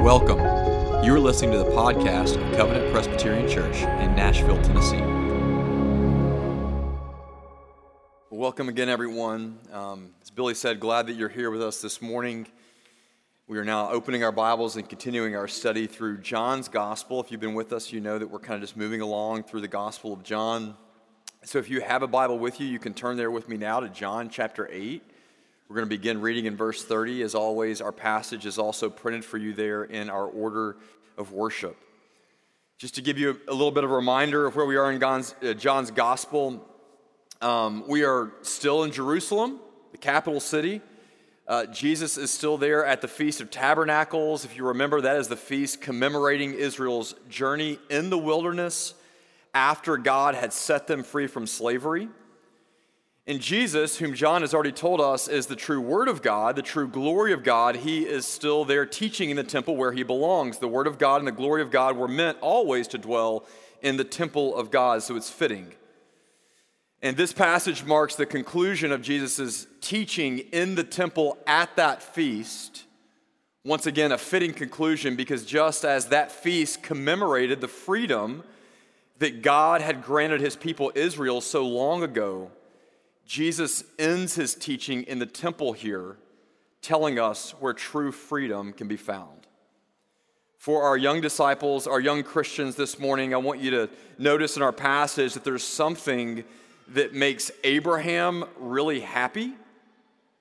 [0.00, 0.38] Welcome.
[1.04, 5.02] You are listening to the podcast of Covenant Presbyterian Church in Nashville, Tennessee.
[8.30, 9.58] Welcome again, everyone.
[9.72, 12.46] Um, as Billy said, glad that you're here with us this morning.
[13.48, 17.20] We are now opening our Bibles and continuing our study through John's Gospel.
[17.20, 19.60] If you've been with us, you know that we're kind of just moving along through
[19.60, 20.76] the Gospel of John.
[21.44, 23.80] So if you have a Bible with you, you can turn there with me now
[23.80, 25.02] to John chapter 8.
[25.68, 27.22] We're going to begin reading in verse 30.
[27.22, 30.76] As always, our passage is also printed for you there in our order
[31.18, 31.76] of worship.
[32.78, 35.00] Just to give you a little bit of a reminder of where we are in
[35.00, 36.64] John's, uh, John's gospel,
[37.42, 39.58] um, we are still in Jerusalem,
[39.90, 40.82] the capital city.
[41.48, 44.44] Uh, Jesus is still there at the Feast of Tabernacles.
[44.44, 48.94] If you remember, that is the feast commemorating Israel's journey in the wilderness
[49.52, 52.08] after God had set them free from slavery.
[53.28, 56.62] And Jesus, whom John has already told us is the true Word of God, the
[56.62, 60.58] true glory of God, he is still there teaching in the temple where he belongs.
[60.58, 63.44] The Word of God and the glory of God were meant always to dwell
[63.82, 65.72] in the temple of God, so it's fitting.
[67.02, 72.84] And this passage marks the conclusion of Jesus' teaching in the temple at that feast.
[73.64, 78.44] Once again, a fitting conclusion because just as that feast commemorated the freedom
[79.18, 82.50] that God had granted his people Israel so long ago,
[83.26, 86.16] Jesus ends his teaching in the temple here,
[86.80, 89.46] telling us where true freedom can be found.
[90.58, 94.62] For our young disciples, our young Christians this morning, I want you to notice in
[94.62, 96.44] our passage that there's something
[96.88, 99.54] that makes Abraham really happy.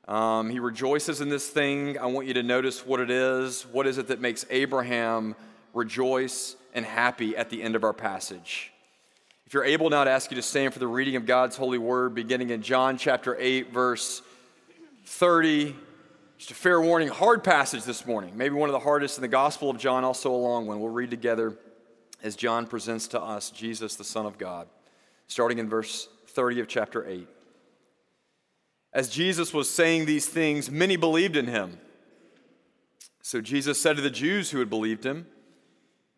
[0.07, 1.97] Um, he rejoices in this thing.
[1.97, 3.63] I want you to notice what it is.
[3.71, 5.35] What is it that makes Abraham
[5.73, 8.71] rejoice and happy at the end of our passage?
[9.47, 11.77] If you're able now to ask you to stand for the reading of God's holy
[11.77, 14.23] word, beginning in John chapter 8, verse
[15.05, 15.75] 30.
[16.39, 18.35] Just a fair warning, hard passage this morning.
[18.35, 20.79] Maybe one of the hardest in the Gospel of John, also a long one.
[20.79, 21.55] We'll read together
[22.23, 24.67] as John presents to us Jesus, the Son of God,
[25.27, 27.27] starting in verse 30 of chapter 8.
[28.93, 31.77] As Jesus was saying these things, many believed in him.
[33.21, 35.27] So Jesus said to the Jews who had believed him,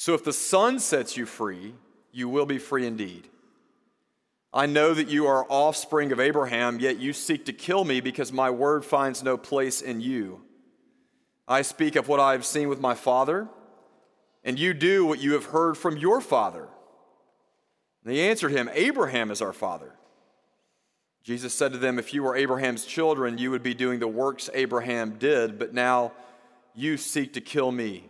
[0.00, 1.74] So if the son sets you free,
[2.10, 3.28] you will be free indeed.
[4.50, 8.32] I know that you are offspring of Abraham, yet you seek to kill me because
[8.32, 10.40] my word finds no place in you.
[11.46, 13.46] I speak of what I have seen with my father,
[14.42, 16.66] and you do what you have heard from your father.
[18.02, 19.92] And they answered him, Abraham is our father.
[21.22, 24.48] Jesus said to them, If you were Abraham's children, you would be doing the works
[24.54, 26.12] Abraham did, but now
[26.74, 28.09] you seek to kill me,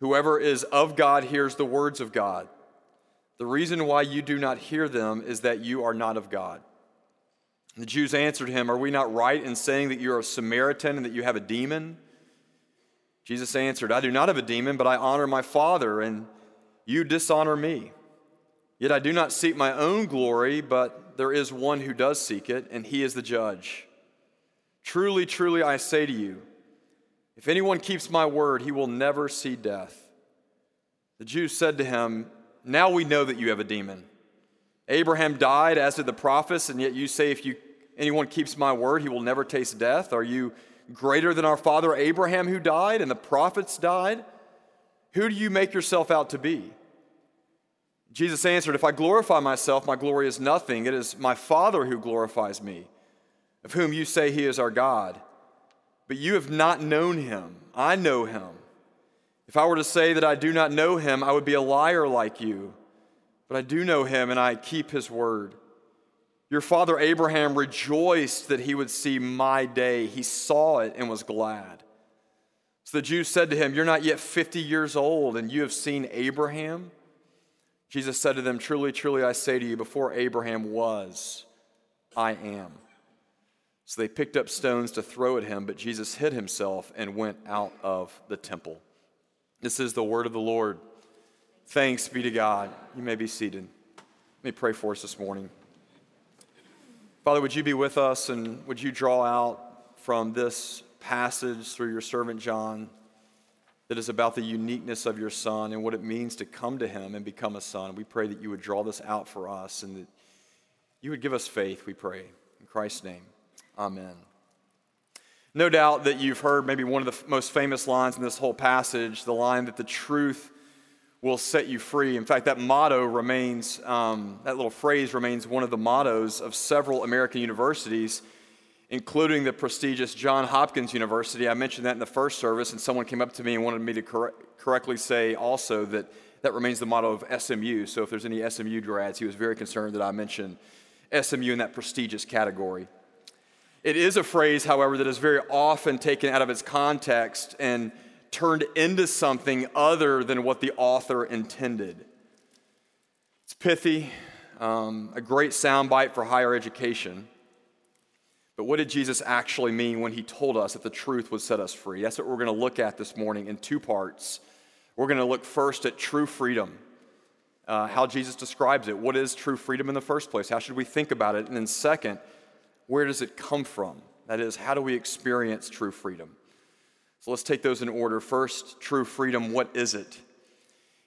[0.00, 2.48] Whoever is of God hears the words of God.
[3.38, 6.60] The reason why you do not hear them is that you are not of God.
[7.76, 11.06] The Jews answered him, Are we not right in saying that you're a Samaritan and
[11.06, 11.96] that you have a demon?
[13.24, 16.26] Jesus answered, I do not have a demon, but I honor my Father, and
[16.84, 17.92] you dishonor me.
[18.78, 22.48] Yet I do not seek my own glory, but there is one who does seek
[22.48, 23.86] it, and he is the judge.
[24.82, 26.42] Truly, truly, I say to you,
[27.36, 29.99] if anyone keeps my word, he will never see death.
[31.20, 32.30] The Jews said to him,
[32.64, 34.04] Now we know that you have a demon.
[34.88, 37.56] Abraham died, as did the prophets, and yet you say, if you,
[37.98, 40.14] anyone keeps my word, he will never taste death.
[40.14, 40.54] Are you
[40.94, 44.24] greater than our father Abraham, who died, and the prophets died?
[45.12, 46.72] Who do you make yourself out to be?
[48.12, 50.86] Jesus answered, If I glorify myself, my glory is nothing.
[50.86, 52.86] It is my Father who glorifies me,
[53.62, 55.20] of whom you say he is our God.
[56.08, 57.56] But you have not known him.
[57.74, 58.48] I know him.
[59.50, 61.60] If I were to say that I do not know him, I would be a
[61.60, 62.72] liar like you.
[63.48, 65.56] But I do know him, and I keep his word.
[66.50, 70.06] Your father Abraham rejoiced that he would see my day.
[70.06, 71.82] He saw it and was glad.
[72.84, 75.72] So the Jews said to him, You're not yet 50 years old, and you have
[75.72, 76.92] seen Abraham?
[77.88, 81.44] Jesus said to them, Truly, truly, I say to you, before Abraham was,
[82.16, 82.70] I am.
[83.84, 87.38] So they picked up stones to throw at him, but Jesus hid himself and went
[87.48, 88.80] out of the temple.
[89.60, 90.78] This is the word of the Lord.
[91.66, 92.70] Thanks be to God.
[92.96, 93.68] You may be seated.
[93.96, 95.50] Let me pray for us this morning.
[97.24, 101.92] Father, would you be with us and would you draw out from this passage through
[101.92, 102.88] your servant John
[103.88, 106.88] that is about the uniqueness of your son and what it means to come to
[106.88, 107.94] him and become a son.
[107.94, 110.06] We pray that you would draw this out for us and that
[111.02, 112.24] you would give us faith, we pray.
[112.60, 113.22] In Christ's name,
[113.78, 114.14] amen.
[115.52, 118.54] No doubt that you've heard maybe one of the most famous lines in this whole
[118.54, 120.50] passage the line that the truth
[121.22, 122.16] will set you free.
[122.16, 126.54] In fact, that motto remains, um, that little phrase remains one of the mottos of
[126.54, 128.22] several American universities
[128.90, 131.48] including the prestigious John Hopkins University.
[131.48, 133.80] I mentioned that in the first service, and someone came up to me and wanted
[133.80, 136.12] me to cor- correctly say also that
[136.42, 137.86] that remains the motto of SMU.
[137.86, 140.56] So if there's any SMU grads, he was very concerned that I mentioned
[141.12, 142.88] SMU in that prestigious category.
[143.82, 147.92] It is a phrase, however, that is very often taken out of its context and
[148.30, 152.04] turned into something other than what the author intended.
[153.44, 154.10] It's pithy,
[154.60, 157.26] um, a great soundbite for higher education.
[158.58, 161.58] But what did Jesus actually mean when he told us that the truth would set
[161.58, 162.02] us free?
[162.02, 164.40] That's what we're going to look at this morning in two parts.
[164.94, 166.78] We're going to look first at true freedom,
[167.66, 168.98] uh, how Jesus describes it.
[168.98, 170.50] What is true freedom in the first place?
[170.50, 171.46] How should we think about it?
[171.46, 172.18] And then, second,
[172.90, 174.02] where does it come from?
[174.26, 176.34] That is, how do we experience true freedom?
[177.20, 178.18] So let's take those in order.
[178.18, 180.18] First, true freedom, what is it?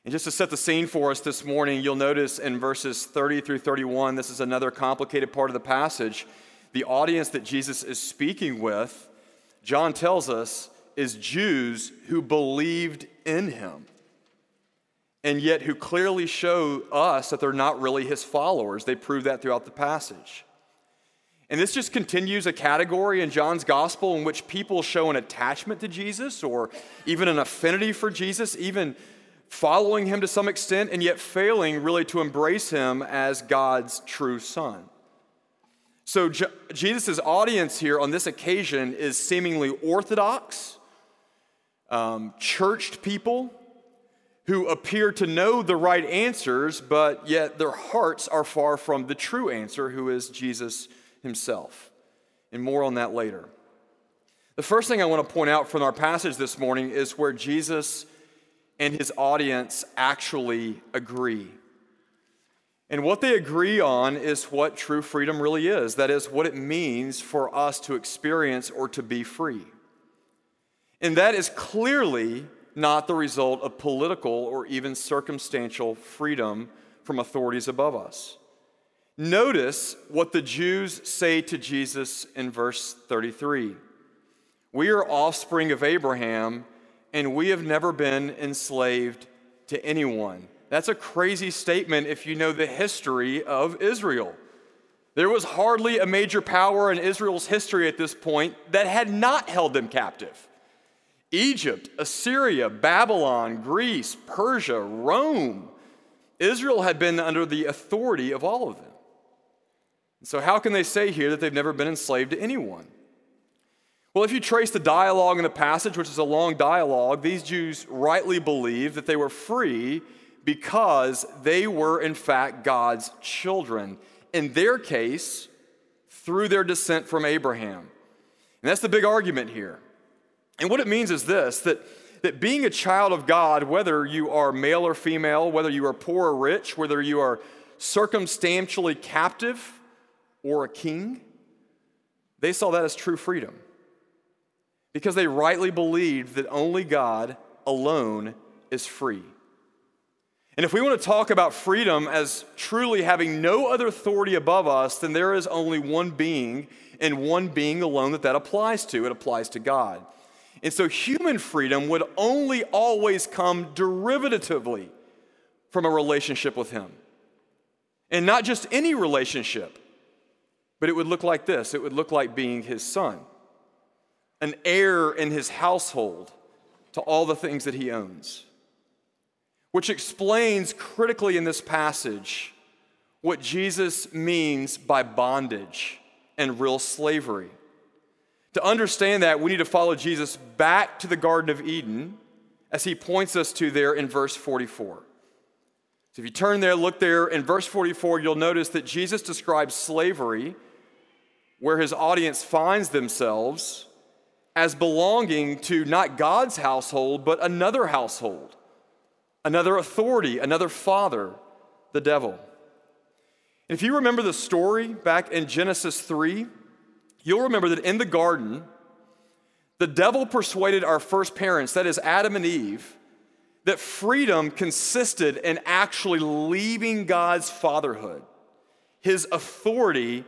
[0.05, 3.41] And just to set the scene for us this morning, you'll notice in verses 30
[3.41, 6.25] through 31, this is another complicated part of the passage
[6.71, 9.07] the audience that Jesus is speaking with,
[9.61, 13.85] John tells us, is Jews who believed in him
[15.23, 18.85] and yet who clearly show us that they're not really his followers.
[18.85, 20.45] They prove that throughout the passage.
[21.53, 25.81] And this just continues a category in John's gospel in which people show an attachment
[25.81, 26.71] to Jesus or
[27.05, 28.95] even an affinity for Jesus, even
[29.49, 34.39] following him to some extent, and yet failing really to embrace him as God's true
[34.39, 34.85] son.
[36.05, 40.79] So, Je- Jesus' audience here on this occasion is seemingly orthodox,
[41.91, 43.53] um, churched people
[44.47, 49.13] who appear to know the right answers, but yet their hearts are far from the
[49.13, 50.87] true answer, who is Jesus
[51.23, 51.89] himself.
[52.51, 53.49] And more on that later.
[54.55, 57.33] The first thing I want to point out from our passage this morning is where
[57.33, 58.05] Jesus
[58.79, 61.47] and his audience actually agree.
[62.89, 65.95] And what they agree on is what true freedom really is.
[65.95, 69.63] That is, what it means for us to experience or to be free.
[71.01, 72.45] And that is clearly
[72.75, 76.69] not the result of political or even circumstantial freedom
[77.03, 78.37] from authorities above us.
[79.17, 83.75] Notice what the Jews say to Jesus in verse 33
[84.71, 86.65] We are offspring of Abraham,
[87.13, 89.27] and we have never been enslaved
[89.67, 90.47] to anyone.
[90.69, 94.33] That's a crazy statement if you know the history of Israel.
[95.13, 99.47] There was hardly a major power in Israel's history at this point that had not
[99.47, 100.47] held them captive.
[101.31, 105.69] Egypt, Assyria, Babylon, Greece, Persia, Rome.
[106.39, 108.92] Israel had been under the authority of all of them.
[110.23, 112.87] So, how can they say here that they've never been enslaved to anyone?
[114.13, 117.43] Well, if you trace the dialogue in the passage, which is a long dialogue, these
[117.43, 120.01] Jews rightly believed that they were free
[120.45, 123.97] because they were, in fact, God's children.
[124.31, 125.47] In their case,
[126.09, 127.79] through their descent from Abraham.
[127.79, 129.79] And that's the big argument here.
[130.59, 131.81] And what it means is this that,
[132.21, 135.93] that being a child of God, whether you are male or female, whether you are
[135.93, 137.41] poor or rich, whether you are
[137.77, 139.79] circumstantially captive
[140.43, 141.21] or a king,
[142.39, 143.55] they saw that as true freedom.
[144.91, 148.35] Because they rightly believed that only God alone
[148.69, 149.23] is free.
[150.55, 154.67] And if we want to talk about freedom as truly having no other authority above
[154.67, 156.67] us, then there is only one being
[156.99, 159.05] and one being alone that that applies to.
[159.05, 160.05] It applies to God.
[160.61, 164.89] And so human freedom would only always come derivatively
[165.71, 166.91] from a relationship with Him.
[168.11, 169.79] And not just any relationship,
[170.83, 173.21] but it would look like this it would look like being His son,
[174.41, 176.29] an heir in His household
[176.91, 178.43] to all the things that He owns.
[179.71, 182.53] Which explains critically in this passage
[183.21, 186.01] what Jesus means by bondage
[186.37, 187.51] and real slavery.
[188.55, 192.17] To understand that, we need to follow Jesus back to the Garden of Eden
[192.73, 194.95] as he points us to there in verse 44.
[196.11, 199.73] So if you turn there, look there in verse 44, you'll notice that Jesus describes
[199.73, 200.57] slavery,
[201.63, 203.85] where his audience finds themselves,
[204.53, 208.57] as belonging to not God's household, but another household,
[209.45, 211.31] another authority, another father,
[211.93, 212.37] the devil.
[213.69, 216.47] If you remember the story back in Genesis 3,
[217.23, 218.65] you'll remember that in the garden,
[219.79, 222.97] the devil persuaded our first parents, that is Adam and Eve,
[223.63, 228.21] that freedom consisted in actually leaving God's fatherhood,
[228.99, 230.25] his authority,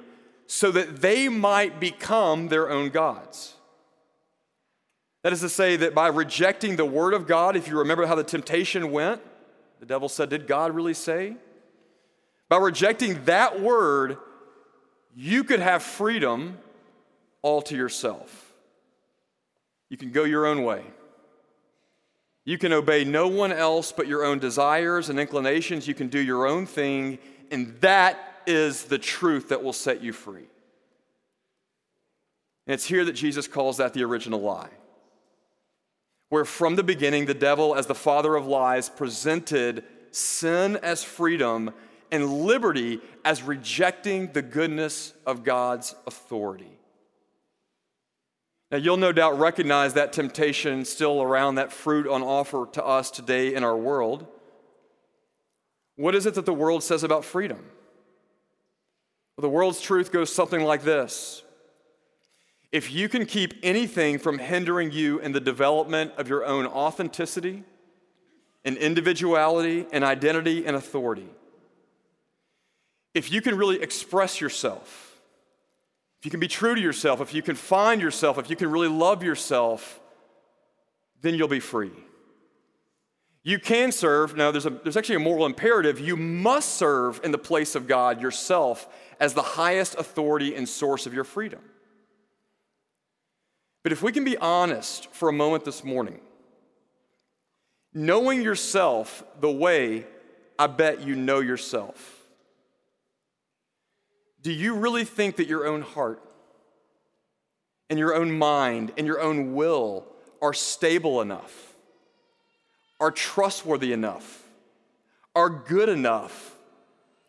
[0.48, 3.56] so that they might become their own gods.
[5.24, 8.16] That is to say, that by rejecting the word of God, if you remember how
[8.16, 9.22] the temptation went,
[9.80, 11.36] the devil said, Did God really say?
[12.48, 14.18] By rejecting that word,
[15.16, 16.60] you could have freedom
[17.42, 18.54] all to yourself.
[19.90, 20.84] You can go your own way.
[22.44, 25.88] You can obey no one else but your own desires and inclinations.
[25.88, 27.18] You can do your own thing,
[27.50, 30.48] and that is the truth that will set you free.
[32.68, 34.70] And it's here that Jesus calls that the original lie.
[36.30, 41.72] Where from the beginning, the devil, as the father of lies, presented sin as freedom
[42.12, 46.72] and liberty as rejecting the goodness of God's authority.
[48.72, 53.12] Now, you'll no doubt recognize that temptation still around that fruit on offer to us
[53.12, 54.26] today in our world.
[55.96, 57.64] What is it that the world says about freedom?
[59.38, 61.44] The world's truth goes something like this
[62.72, 67.64] If you can keep anything from hindering you in the development of your own authenticity
[68.64, 71.30] and individuality and identity and authority,
[73.14, 75.20] if you can really express yourself,
[76.20, 78.72] if you can be true to yourself, if you can find yourself, if you can
[78.72, 80.00] really love yourself,
[81.22, 81.92] then you'll be free.
[83.48, 84.36] You can serve.
[84.36, 86.00] Now, there's, a, there's actually a moral imperative.
[86.00, 91.06] You must serve in the place of God yourself as the highest authority and source
[91.06, 91.60] of your freedom.
[93.84, 96.20] But if we can be honest for a moment this morning,
[97.94, 100.08] knowing yourself the way
[100.58, 102.26] I bet you know yourself,
[104.42, 106.20] do you really think that your own heart
[107.92, 110.08] and your own mind and your own will
[110.42, 111.65] are stable enough,
[113.00, 114.44] are trustworthy enough,
[115.36, 116.56] are good enough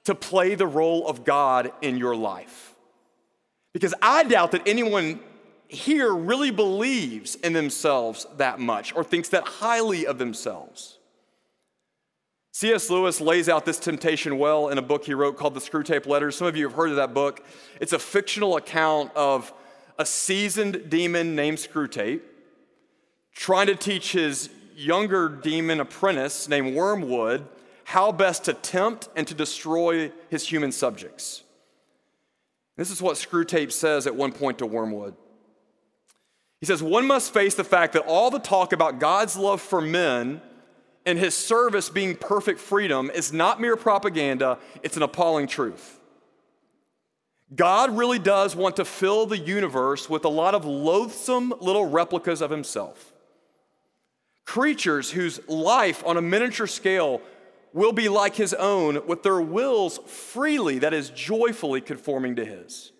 [0.04, 2.74] to play the role of God in your life?
[3.72, 5.20] Because I doubt that anyone
[5.68, 10.98] here really believes in themselves that much or thinks that highly of themselves.
[12.52, 12.88] C.S.
[12.88, 16.36] Lewis lays out this temptation well in a book he wrote called The Screwtape Letters.
[16.36, 17.44] Some of you have heard of that book.
[17.80, 19.52] It's a fictional account of
[19.98, 22.22] a seasoned demon named Screwtape
[23.34, 27.46] trying to teach his younger demon apprentice named Wormwood
[27.84, 31.44] how best to tempt and to destroy his human subjects.
[32.76, 35.14] This is what Screwtape says at one point to Wormwood.
[36.60, 39.80] He says, One must face the fact that all the talk about God's love for
[39.80, 40.40] men
[41.06, 46.00] and his service being perfect freedom is not mere propaganda, it's an appalling truth.
[47.54, 52.40] God really does want to fill the universe with a lot of loathsome little replicas
[52.40, 53.12] of himself.
[54.46, 57.20] Creatures whose life on a miniature scale
[57.72, 62.92] will be like his own, with their wills freely, that is, joyfully conforming to his.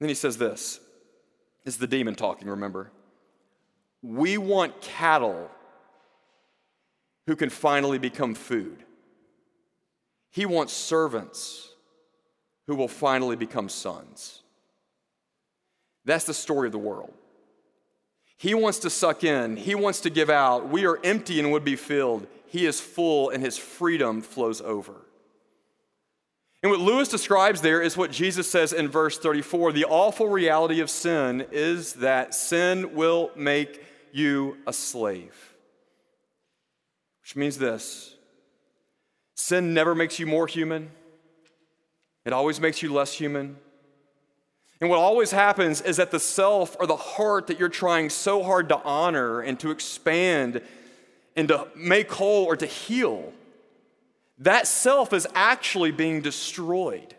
[0.00, 0.80] Then he says this
[1.66, 2.92] is the demon talking, remember.
[4.02, 5.50] We want cattle
[7.26, 8.84] who can finally become food.
[10.30, 11.70] He wants servants
[12.68, 14.42] who will finally become sons.
[16.04, 17.12] That's the story of the world.
[18.36, 20.68] He wants to suck in, he wants to give out.
[20.68, 22.26] We are empty and would be filled.
[22.46, 24.94] He is full and his freedom flows over.
[26.62, 30.80] And what Lewis describes there is what Jesus says in verse 34 the awful reality
[30.80, 35.54] of sin is that sin will make you a slave.
[37.22, 38.14] Which means this
[39.34, 40.90] sin never makes you more human,
[42.24, 43.58] it always makes you less human.
[44.80, 48.42] And what always happens is that the self or the heart that you're trying so
[48.42, 50.60] hard to honor and to expand
[51.34, 53.32] and to make whole or to heal
[54.38, 57.14] that self is actually being destroyed.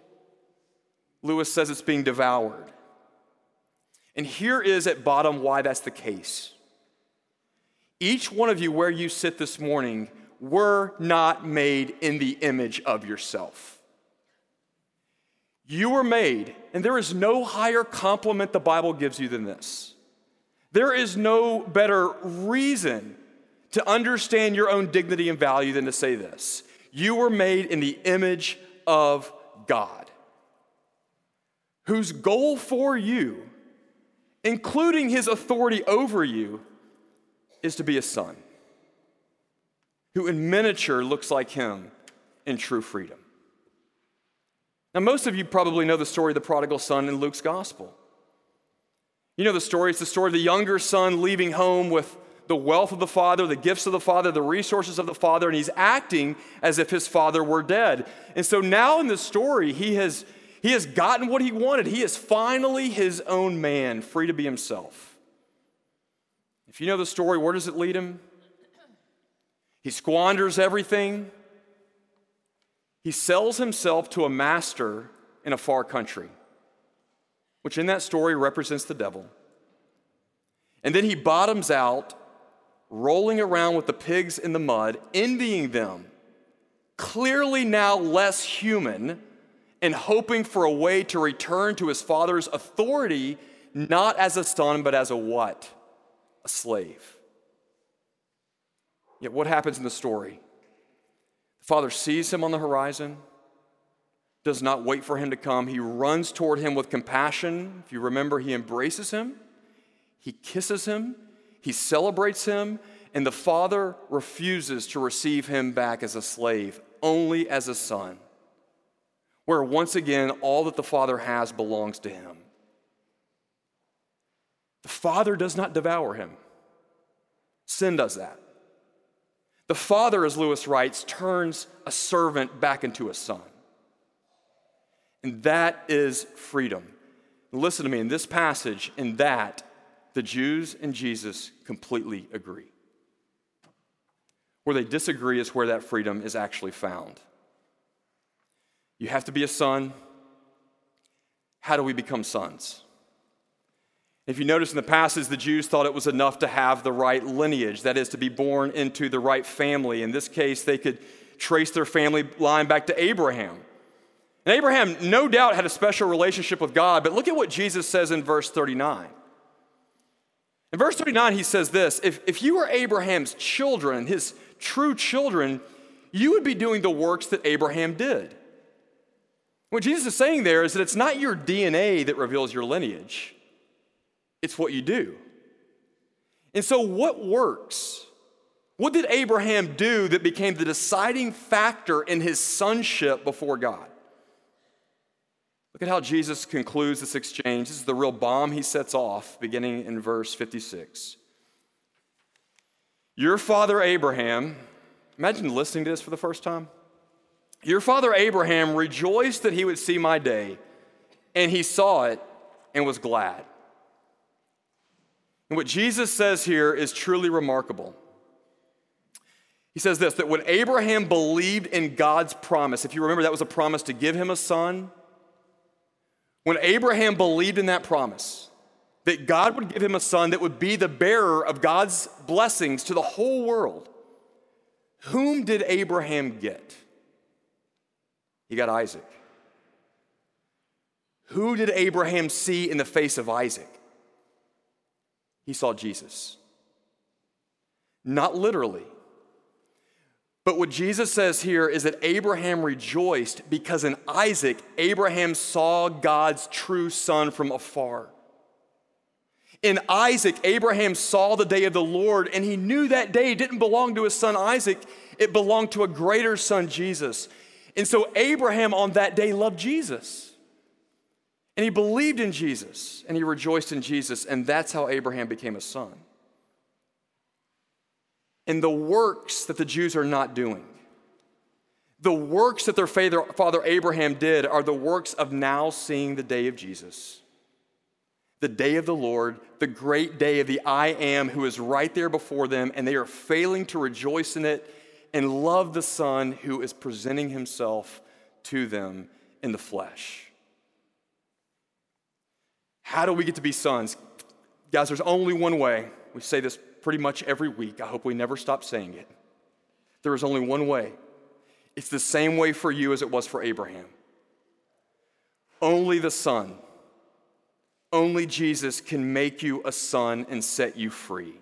[1.23, 2.71] Lewis says it's being devoured.
[4.15, 6.53] And here is at bottom why that's the case.
[7.99, 10.09] Each one of you, where you sit this morning,
[10.39, 13.76] were not made in the image of yourself.
[15.67, 19.93] You were made, and there is no higher compliment the Bible gives you than this.
[20.71, 23.17] There is no better reason
[23.71, 27.81] to understand your own dignity and value than to say this You were made in
[27.81, 29.31] the image of
[29.67, 30.09] God,
[31.85, 33.49] whose goal for you,
[34.45, 36.61] including his authority over you,
[37.61, 38.37] is to be a son
[40.15, 41.91] who in miniature looks like him
[42.45, 43.19] in true freedom.
[44.97, 47.93] Now, most of you probably know the story of the prodigal son in Luke's gospel.
[49.35, 49.91] You know the story.
[49.91, 53.45] It's the story of the younger son leaving home with the wealth of the father,
[53.45, 56.89] the gifts of the father, the resources of the father, and he's acting as if
[56.89, 58.07] his father were dead.
[58.35, 60.25] And so now in the story, he has,
[60.63, 61.85] he has gotten what he wanted.
[61.85, 65.15] He is finally his own man, free to be himself.
[66.67, 68.19] If you know the story, where does it lead him?
[69.83, 71.29] He squanders everything.
[73.07, 75.09] He sells himself to a master
[75.45, 76.27] in a far country
[77.61, 79.25] which in that story represents the devil.
[80.83, 82.15] And then he bottoms out,
[82.89, 86.07] rolling around with the pigs in the mud, envying them,
[86.97, 89.21] clearly now less human,
[89.81, 93.37] and hoping for a way to return to his father's authority,
[93.73, 95.69] not as a son, but as a what?
[96.43, 97.15] A slave.
[99.21, 100.41] Yet what happens in the story?
[101.67, 103.17] The father sees him on the horizon
[104.45, 105.67] does not wait for him to come.
[105.67, 107.83] He runs toward him with compassion.
[107.85, 109.33] If you remember, he embraces him,
[110.17, 111.17] he kisses him,
[111.59, 112.79] he celebrates him,
[113.13, 118.17] and the father refuses to receive him back as a slave, only as a son,
[119.43, 122.37] where once again all that the father has belongs to him.
[124.83, 126.31] The father does not devour him,
[127.65, 128.39] sin does that.
[129.67, 133.41] The father, as Lewis writes, turns a servant back into a son.
[135.23, 136.87] And that is freedom.
[137.51, 139.63] Listen to me, in this passage, in that,
[140.13, 142.71] the Jews and Jesus completely agree.
[144.63, 147.19] Where they disagree is where that freedom is actually found.
[148.99, 149.93] You have to be a son.
[151.59, 152.83] How do we become sons?
[154.27, 156.91] If you notice in the passage, the Jews thought it was enough to have the
[156.91, 160.03] right lineage, that is, to be born into the right family.
[160.03, 160.99] In this case, they could
[161.39, 163.57] trace their family line back to Abraham.
[164.45, 167.87] And Abraham, no doubt, had a special relationship with God, but look at what Jesus
[167.87, 169.07] says in verse 39.
[170.73, 175.61] In verse 39, he says this if, if you were Abraham's children, his true children,
[176.11, 178.35] you would be doing the works that Abraham did.
[179.69, 183.35] What Jesus is saying there is that it's not your DNA that reveals your lineage,
[184.41, 185.15] it's what you do.
[186.53, 188.05] And so, what works?
[188.77, 193.87] What did Abraham do that became the deciding factor in his sonship before God?
[195.73, 197.67] Look at how Jesus concludes this exchange.
[197.67, 201.17] This is the real bomb he sets off, beginning in verse 56.
[203.15, 204.55] Your father Abraham,
[205.17, 206.67] imagine listening to this for the first time.
[207.63, 210.59] Your father Abraham rejoiced that he would see my day,
[211.33, 212.21] and he saw it
[212.75, 213.43] and was glad.
[215.49, 217.95] And what Jesus says here is truly remarkable.
[219.73, 223.41] He says this that when Abraham believed in God's promise, if you remember, that was
[223.41, 224.91] a promise to give him a son
[226.47, 228.49] when Abraham believed in that promise,
[229.03, 232.85] that God would give him a son that would be the bearer of God's blessings
[232.85, 233.89] to the whole world,
[234.99, 236.73] whom did Abraham get?
[238.47, 239.03] He got Isaac.
[241.31, 243.67] Who did Abraham see in the face of Isaac?
[245.47, 246.37] He saw Jesus.
[248.05, 248.83] Not literally,
[250.43, 256.47] but what Jesus says here is that Abraham rejoiced because in Isaac, Abraham saw God's
[256.47, 258.07] true son from afar.
[259.61, 263.59] In Isaac, Abraham saw the day of the Lord, and he knew that day didn't
[263.59, 264.81] belong to his son Isaac,
[265.17, 267.27] it belonged to a greater son, Jesus.
[267.75, 270.26] And so Abraham on that day loved Jesus.
[271.57, 275.57] And he believed in Jesus, and he rejoiced in Jesus, and that's how Abraham became
[275.57, 275.91] a son
[278.45, 280.63] in the works that the Jews are not doing.
[281.99, 286.47] The works that their father Abraham did are the works of now seeing the day
[286.47, 287.21] of Jesus.
[288.39, 291.93] The day of the Lord, the great day of the I am who is right
[291.93, 294.73] there before them, and they are failing to rejoice in it
[295.13, 297.99] and love the Son who is presenting himself
[298.43, 299.09] to them
[299.41, 300.26] in the flesh.
[302.87, 303.97] How do we get to be sons?
[304.71, 305.89] Guys, there's only one way.
[306.13, 307.81] We say this pretty much every week.
[307.81, 309.05] I hope we never stop saying it.
[310.03, 310.93] There is only one way.
[311.75, 313.87] It's the same way for you as it was for Abraham.
[315.61, 316.55] Only the Son,
[317.91, 321.33] only Jesus can make you a son and set you free.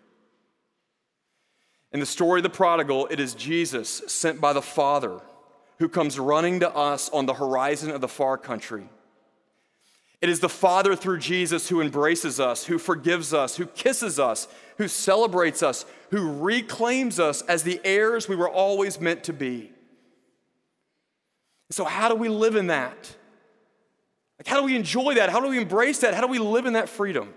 [1.92, 5.22] In the story of the prodigal, it is Jesus sent by the Father
[5.78, 8.90] who comes running to us on the horizon of the far country.
[10.26, 14.48] It is the Father through Jesus who embraces us, who forgives us, who kisses us,
[14.80, 19.72] who celebrates us, who reclaims us as the heirs we were always meant to be.
[21.70, 23.16] So, how do we live in that?
[24.40, 25.30] Like, how do we enjoy that?
[25.30, 26.16] How do we embrace that?
[26.16, 27.32] How do we live in that freedom?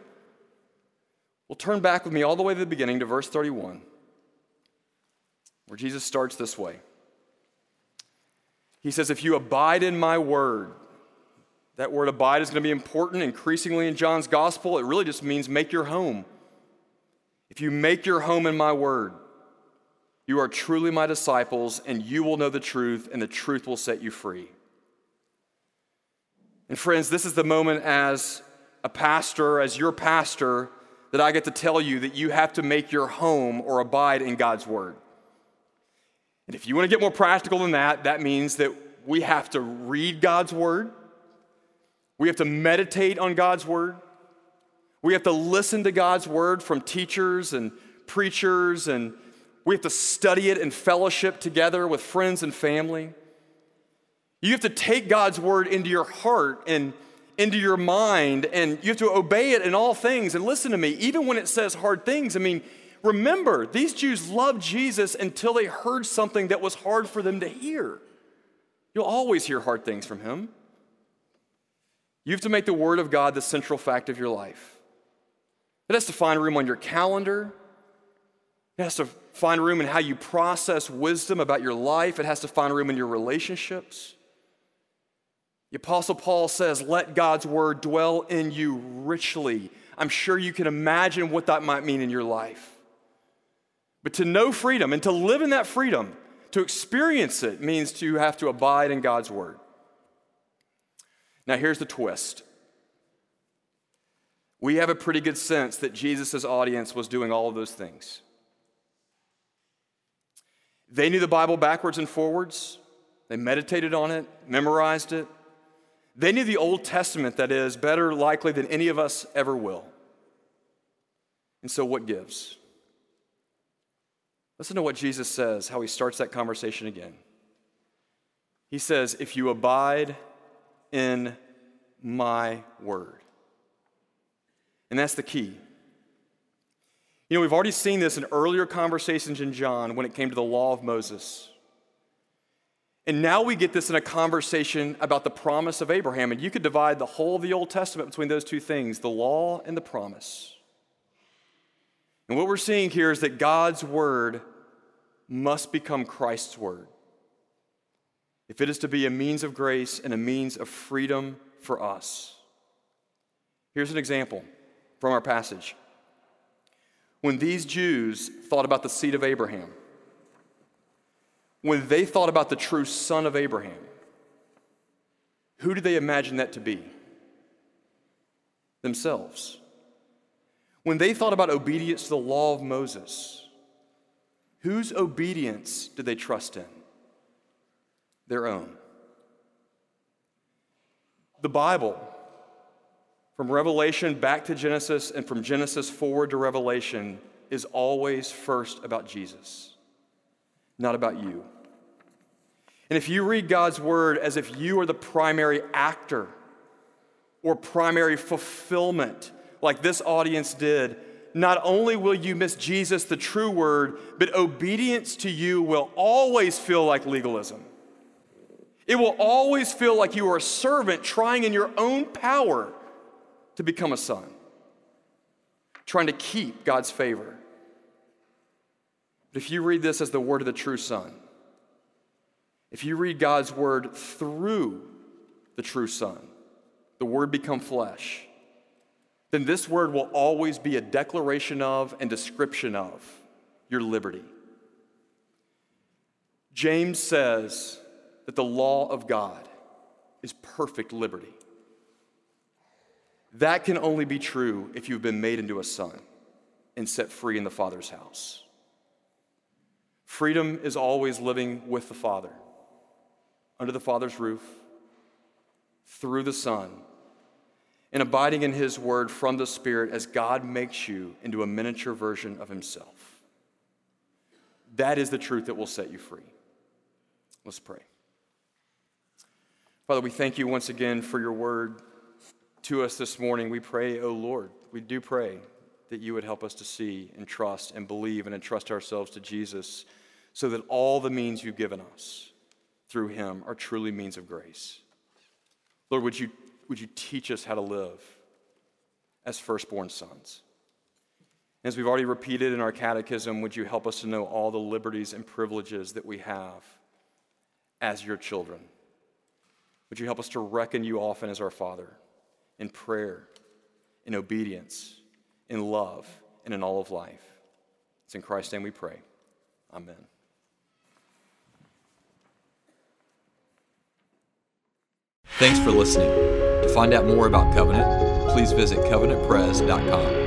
[1.47, 3.83] Well, turn back with me all the way to the beginning to verse 31,
[5.67, 6.77] where Jesus starts this way.
[8.81, 10.73] He says, If you abide in my word,
[11.79, 14.79] that word abide is going to be important increasingly in John's gospel.
[14.79, 16.25] It really just means make your home.
[17.51, 19.15] If you make your home in my word,
[20.27, 23.77] you are truly my disciples, and you will know the truth, and the truth will
[23.77, 24.49] set you free.
[26.69, 28.43] And friends, this is the moment as
[28.83, 30.71] a pastor, as your pastor,
[31.13, 34.21] that I get to tell you that you have to make your home or abide
[34.21, 34.97] in God's word.
[36.49, 38.75] And if you want to get more practical than that, that means that
[39.07, 40.91] we have to read God's word,
[42.19, 43.97] we have to meditate on God's word,
[45.03, 47.71] we have to listen to God's word from teachers and
[48.07, 49.15] preachers, and
[49.65, 53.13] we have to study it in fellowship together with friends and family.
[54.41, 56.93] You have to take God's word into your heart and
[57.37, 60.35] into your mind, and you have to obey it in all things.
[60.35, 62.63] And listen to me, even when it says hard things, I mean,
[63.03, 67.49] remember, these Jews loved Jesus until they heard something that was hard for them to
[67.49, 68.01] hear.
[68.95, 70.49] You'll always hear hard things from him.
[72.29, 74.77] You have to make the Word of God the central fact of your life.
[75.89, 77.55] It has to find room on your calendar.
[78.77, 82.21] It has to find room in how you process wisdom about your life.
[82.21, 84.15] It has to find room in your relationships.
[85.71, 89.71] The Apostle Paul says, Let God's word dwell in you richly.
[89.97, 92.77] I'm sure you can imagine what that might mean in your life.
[94.03, 96.15] But to know freedom and to live in that freedom,
[96.51, 99.59] to experience it, means to have to abide in God's word.
[101.49, 102.45] Now, here's the twist.
[104.61, 108.21] We have a pretty good sense that Jesus' audience was doing all of those things.
[110.91, 112.79] They knew the Bible backwards and forwards.
[113.29, 115.27] They meditated on it, memorized it,
[116.19, 119.85] they knew the Old Testament, that is, better likely than any of us ever will.
[121.63, 122.57] And so, what gives?
[124.59, 127.15] Listen to what Jesus says, how he starts that conversation again.
[128.73, 130.17] He says, If you abide
[130.93, 131.37] in
[132.03, 133.21] my word.
[134.91, 135.55] And that's the key.
[137.29, 140.35] You know, we've already seen this in earlier conversations in John when it came to
[140.35, 141.51] the law of Moses.
[143.07, 146.33] And now we get this in a conversation about the promise of Abraham.
[146.33, 149.11] And you could divide the whole of the Old Testament between those two things the
[149.11, 150.55] law and the promise.
[152.29, 154.43] And what we're seeing here is that God's word
[155.29, 156.89] must become Christ's word.
[158.49, 161.83] If it is to be a means of grace and a means of freedom for
[161.83, 162.35] us.
[163.75, 164.43] Here's an example
[164.99, 165.77] from our passage.
[167.21, 169.71] When these Jews thought about the seed of Abraham,
[171.63, 173.79] when they thought about the true son of Abraham,
[175.59, 176.83] who did they imagine that to be?
[178.83, 179.59] Themselves.
[180.85, 183.47] When they thought about obedience to the law of Moses,
[184.61, 186.65] whose obedience did they trust in?
[188.29, 188.71] Their own.
[191.43, 191.99] The Bible,
[193.37, 197.19] from Revelation back to Genesis and from Genesis forward to Revelation,
[197.51, 199.75] is always first about Jesus
[200.79, 201.45] not about you.
[202.91, 206.29] And if you read God's word as if you are the primary actor
[207.43, 210.97] or primary fulfillment, like this audience did,
[211.35, 216.59] not only will you miss Jesus, the true word, but obedience to you will always
[216.59, 217.63] feel like legalism.
[218.89, 222.73] It will always feel like you are a servant trying in your own power
[223.57, 224.25] to become a son,
[225.85, 227.37] trying to keep God's favor.
[229.33, 231.13] But if you read this as the word of the true Son,
[232.71, 234.83] if you read God's word through
[235.57, 236.19] the true Son,
[236.99, 238.23] the word become flesh,
[239.31, 243.05] then this word will always be a declaration of and description of
[243.69, 244.25] your liberty.
[246.55, 247.81] James says
[248.29, 249.49] that the law of God
[250.23, 251.33] is perfect liberty.
[253.33, 255.99] That can only be true if you've been made into a son
[256.77, 258.43] and set free in the Father's house.
[260.05, 262.29] Freedom is always living with the Father,
[263.59, 264.43] under the Father's roof,
[265.87, 266.69] through the Son,
[267.95, 271.95] and abiding in His Word from the Spirit as God makes you into a miniature
[271.95, 273.21] version of Himself.
[274.77, 276.21] That is the truth that will set you free.
[277.47, 277.79] Let's pray.
[279.89, 281.81] Father, we thank you once again for your word
[282.61, 283.49] to us this morning.
[283.49, 285.39] We pray, O oh Lord, we do pray
[285.89, 289.21] that you would help us to see and trust and believe and entrust ourselves to
[289.21, 289.87] Jesus
[290.35, 292.31] so that all the means you've given us
[292.91, 294.79] through him are truly means of grace.
[295.91, 296.29] Lord, would you,
[296.69, 298.03] would you teach us how to live
[299.25, 300.43] as firstborn sons?
[301.65, 304.59] As we've already repeated in our catechism, would you help us to know all the
[304.59, 306.63] liberties and privileges that we have
[307.81, 308.61] as your children?
[309.91, 311.97] Would you help us to reckon you often as our Father
[312.59, 313.29] in prayer,
[314.05, 315.01] in obedience,
[315.49, 316.07] in love,
[316.45, 317.23] and in all of life?
[318.05, 319.01] It's in Christ's name we pray.
[319.73, 319.97] Amen.
[325.39, 326.11] Thanks for listening.
[326.11, 330.18] To find out more about Covenant, please visit covenantpres.com.